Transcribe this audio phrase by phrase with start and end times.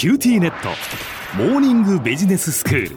[0.00, 0.70] QTnet。
[1.36, 2.96] モーニングビジネススクール。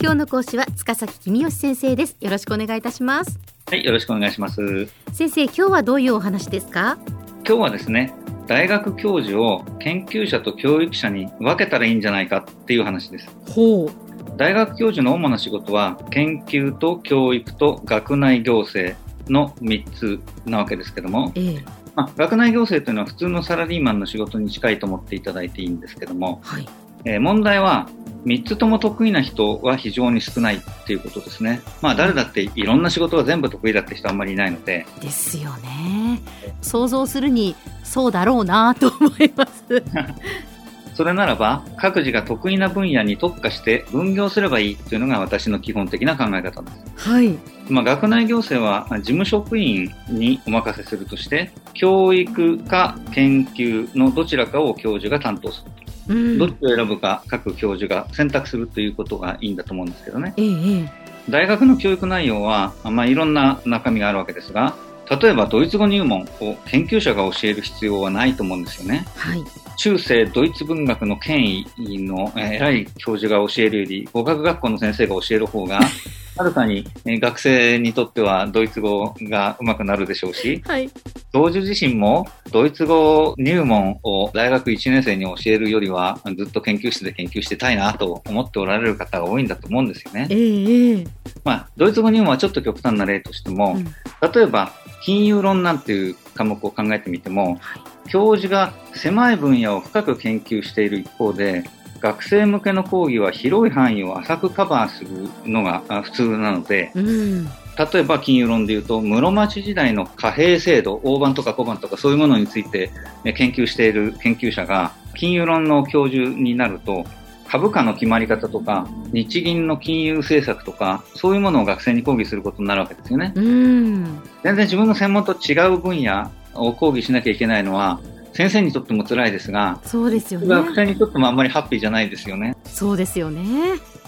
[0.00, 2.16] 今日の講師は塚崎公義先生です。
[2.20, 3.38] よろしくお願いいたします。
[3.70, 4.88] はい、よろしくお願いします。
[5.12, 6.98] 先生今日はどういうお話ですか？
[7.46, 8.12] 今日はですね、
[8.48, 13.28] 大学教授を研究者と教育者に分けたらいいんじゃないかっていう話です。
[13.48, 13.90] ほう。
[14.36, 18.96] 大学教授の主な仕事は、研究と教育と学内行政
[19.28, 21.64] の3つなわけですけども、ええ
[21.94, 26.68] まあ、学内行政というのは普通のサラリーマンの仕事に近いと思っていただいていいんですけども、はい。
[27.04, 27.88] えー問題は
[28.24, 31.60] 3つとも得意な人は非常に少ないっていうことですね。
[31.80, 36.20] まあ誰だっていろんな仕事が全部得意だって人はあんまりいないので、ですよね。
[36.60, 39.82] 想像するにそうだろうなと思います
[40.94, 47.08] それならば、各自が得意な分野に特化して分業すればいいというのが私の基本的な考え方です。
[47.08, 47.38] はい
[47.68, 55.70] まあ、学内行政は事務職員にお任せするとして、教育か研究のどちらかを教授が担当する。
[56.08, 60.34] うんどっちを選ぶか各教授が選択するということがいいんだと思うんですけどね。
[60.36, 64.74] えええ大学の教育内容は、まあ、いろんな中身があるわけですが、
[65.10, 69.04] 例えばドイツ語入門を研究者が教える必要はないと思うんですよね。
[69.16, 69.44] えはい
[69.76, 75.80] 中世ドイツ文学の権威のえー偉い教授が教えるより、語学学校の先生が教える方が、
[76.36, 80.90] はるかにえー学生にとってはドイツ語が上手くなるでしょうし、はい
[81.32, 90.26] 教授自身もドイツ語入門を大学1年生に教えるよりは、ずっと研究室で研究してたいなと思っておられる方が多いんだと思うんですよね。
[90.28, 91.06] ええええ
[91.42, 93.86] まあ、ドイツ語入門はちょっと極端な例としても、うん
[94.32, 94.72] 例えば、
[95.02, 98.10] 金融論なんていう科目を考えてみても、はい。
[98.10, 101.64] 教授が狭い分野を深く研究している一方で、
[102.00, 107.44] 学生向けの講義は広い範囲を浅くカバーするのがあ普通なので、うん。
[107.44, 112.90] 例えば金融論でいうと、室町時代の貨幣制度、大判とか小判とかそういうものについて
[113.24, 117.04] ね研究している研究者が、金融論の教授になると、
[117.52, 123.34] 株価の決まり方とか、日銀の金融政策とか、そういうものを学生に講義することになるわけですよね。
[123.36, 124.04] うん
[124.42, 128.00] 全然自分の専門と違う分野を講義しなきゃいけないのは、
[128.32, 132.56] 先生にとっても辛いですが、そうですよ学生ねにとってもあんまりハッピーじゃないですよね。
[132.64, 133.42] そうですよね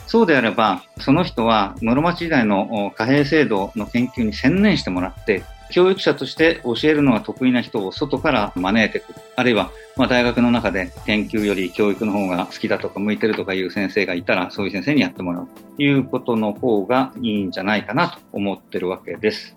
[0.06, 9.20] そうであれば、その人は室町時代のお貨幣制度の研究に専念してもらって、教育者として教えるのが得意な人を外から招いてくる。
[9.36, 19.54] あるいは、まあ、大学の中で研究より教育の方が好きだとか向いてるとかいう先生がいたら、そういう先生にやってもらうということの方がいいんじゃないかなと思ってるわけです。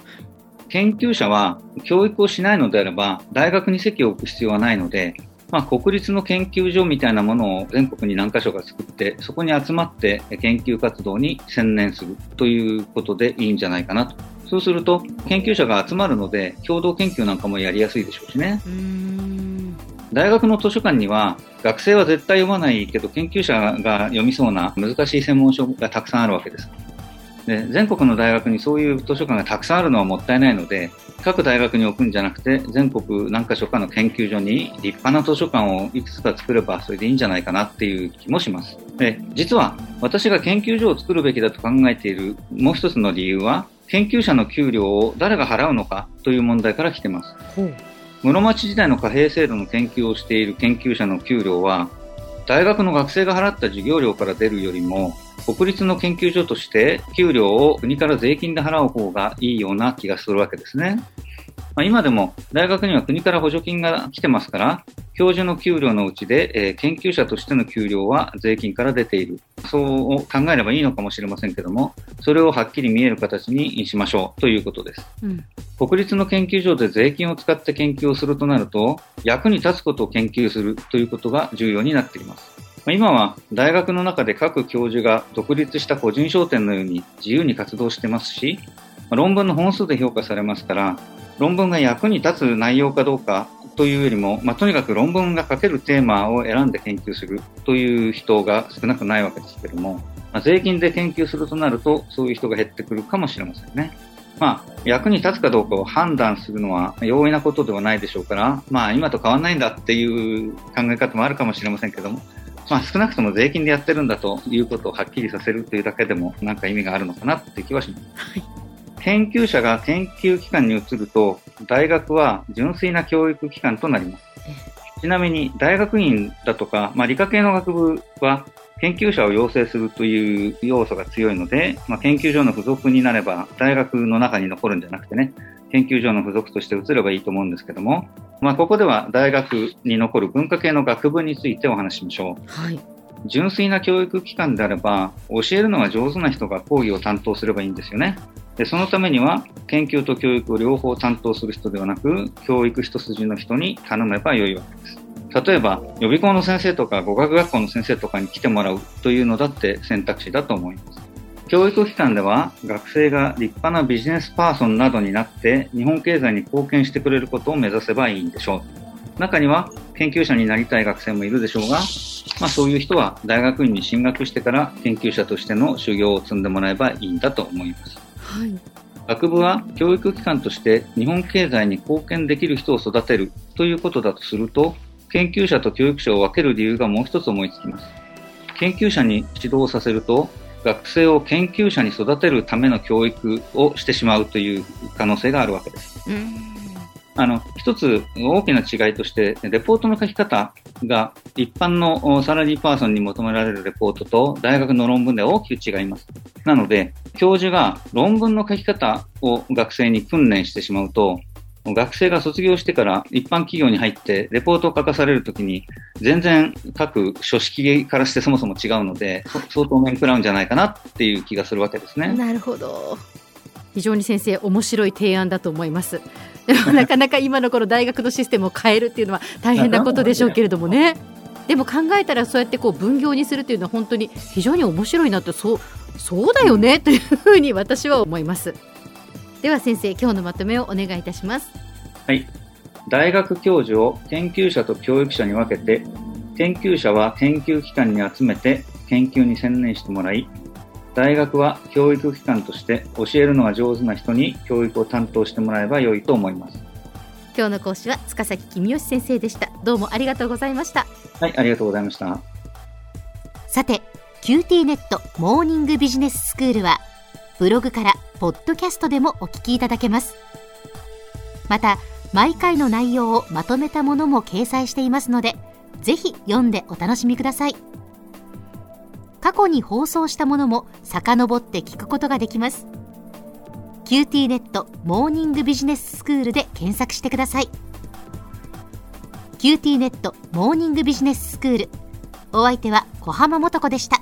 [0.69, 5.16] 研究者は教育をしないのであれば、大学に席を置く必要はないので、
[5.50, 14.16] まあ、国立の研究所みたいなものを全国に何箇所か作って、そこに集まって研究活動に専念するということでいいんじゃないかなと。
[14.50, 18.62] そうすると、研究者が集まるので、共同研究なんかもやりやすいでしょうしね。
[18.66, 19.78] うん
[20.13, 26.69] 大学の図書館には、学生は絶対読まないけど、研究者が読みそうな難しい専門書がたくさんあるわけです。
[27.46, 30.91] で全国の大学にそういう図書館がたくさんあるのはもったいないので、
[31.24, 38.78] 各大学に置くんじゃなくて、全国何か所かの研究所に立派な図書館をいくつか作ればそれでいいんじゃないかなっていう気もします。
[38.97, 47.35] で実は私が研究所を作るべきだと考えているもう一つの理由は、研究者の給料を誰が払うのかという問題から来てます。
[48.23, 51.89] 室町時代の貨幣制度の研究をしている研究者の給料は、
[52.47, 55.13] 大学の学生が払った授業料から出るよりも、
[55.45, 61.01] 国立の研究所として給料を国から税金で払う方がいいような気がするわけですね。
[61.75, 64.83] まあ、今でも大学には国から補助金が来てますから、
[65.17, 69.39] 教授の給料のうちで、えー研究者としての給料は税金から出ている。
[69.67, 75.05] そう考えればいいのかもしれませんけども、それをはっきり見える形にしましょうということです。
[75.23, 75.44] うん
[75.79, 82.51] 国立の研究所で税金を使って研究をするとなると、役に立つことを研究するということが重要になっています。
[82.85, 88.59] まあ今は大学の中で各教授が独立した個人商店のように自由に活動してますし、
[89.09, 90.99] まあ論文の本数で評価されますから、
[91.39, 100.02] 論文が役に立つ内容かどうかというよりも、まあ、とにかく論文が書けるテーマを選んで研究するという人が少なくないわけですけども、
[100.34, 103.96] まあ、税金で研究するとなると、そういう人が減ってくるかもしれませんね。
[104.40, 112.19] まあ、役に立つかどうかを判断するのは容易なことではないでしょうから、まあ、今と変わらないんだっていう考え方もあるかもしれませんけども、
[112.69, 118.03] まあ、少なくとも税金でやってるんだということをはっきりさせるというだけでも、なんか意味があるのかなっていう気はします。
[118.16, 118.66] はい
[119.02, 124.28] 研究者が研究機関に移ると、大学は純粋な教育機関となります。
[125.02, 128.46] ちなみに、大学院だとか、まあ、理科系の学部は、
[128.79, 135.34] 研究者を養成するという要素が強いので、まあ、研究所の付属になれば、大学の中に残るんじゃなくてね、
[135.72, 138.08] 研究所の付属として移ればいいと思うんですけども、
[138.41, 142.41] まあ、ここでは大学に残る文化系の学部についてお話ししましょう。
[142.47, 142.79] はい。
[143.26, 148.16] 純粋な教育機関であれば、教えるのが上手な人が講義を担当すればいいんですよね。
[148.57, 155.07] でそのためには、研究と教育を両方担当する人ではなく、教育一筋の人に頼めばよいわけです。
[155.45, 161.07] 例えば、予備校の先生とか語学学校の先生とかに来てもらうというのだって選択肢だと思います。
[161.47, 168.63] 教育機関では学生が立派なビジネスパーソンなどになって日本経済に貢献してくれることを目指せばいいんでしょ
[169.17, 169.19] う。
[169.19, 171.79] 中には研究者になりたい学生もいるでしょうが、
[172.39, 178.06] まあ、そういう人は大学院に進学してから研究者としての修行を積んでもらえばいいんだと思います。
[178.28, 178.59] はい。
[179.08, 184.76] 学部は教育機関として日本経済に貢献できる人を育てるということだとすると、
[185.09, 187.85] 研究者と教育者を分ける理由がもう一つ思いつきます。
[188.59, 190.29] 研究者に指導させると、
[190.66, 194.66] 学生を研究者に育てるための教育をしてしまうという
[194.97, 196.03] 可能性があるわけです。
[196.09, 196.56] うん。
[197.17, 200.53] あの、一つ大きな違いとして、レポートの書き方
[200.85, 206.08] が一般のサラリーパーソンに求められるレポートと大学の論文で大きく違います。
[206.46, 211.19] なので、教授が論文の書き方を学生に訓練してしまうと、
[211.73, 222.14] 学生が卒業してから一般企業に入ってレポートを書かされるときに全然各書式からしてそもそも違うので相当面食らうんじゃないかなっていう気がするわけですね。
[222.14, 222.97] なるほど。
[223.73, 226.02] 非常に先生面白い提案だと思います。
[226.73, 230.96] なかなか今のこの大学のシステムを変えるっていうのは大変なことでしょうけれどもね。
[231.47, 235.59] でも考えたらそうやってこう分業にするっていうのは本当に非常に面白いなってそう
[235.97, 238.53] そうだよねというふうに私は思います。
[239.41, 241.49] では先生今日のまとめをお願いいたします。
[242.05, 242.28] はい。
[242.90, 245.84] 大学教授を研究者と教育者に分けて、
[246.38, 250.28] 研究者は研究機関に集めて研究に専念してもらい、
[250.97, 256.58] 大学は教育機関として教えるのが上手な人に教育を担当してもらえば良いと思います。
[257.38, 259.51] 今日の講師は塚崎君吉先生でした。
[259.63, 260.88] どうもありがとうございました。
[261.20, 262.20] はい、ありがとうございました。
[263.48, 263.84] さて
[264.24, 266.79] QT ネットモーニングビジネススクールは
[267.38, 270.15] ブログからポッドキャストでもお聞きいただけます
[271.48, 271.77] また
[272.12, 275.36] 毎回の内容をまとめたものも掲載していますので
[275.82, 277.55] ぜひ読んでお楽しみください
[279.22, 282.67] 過去に放送したものも遡って聞くことができます。
[283.86, 287.50] QT ネットモーニングビジネススクールで検索してください。
[289.39, 291.69] QT ネットモーニングビジネススクール。
[292.34, 294.01] お相手は小浜もとこでした。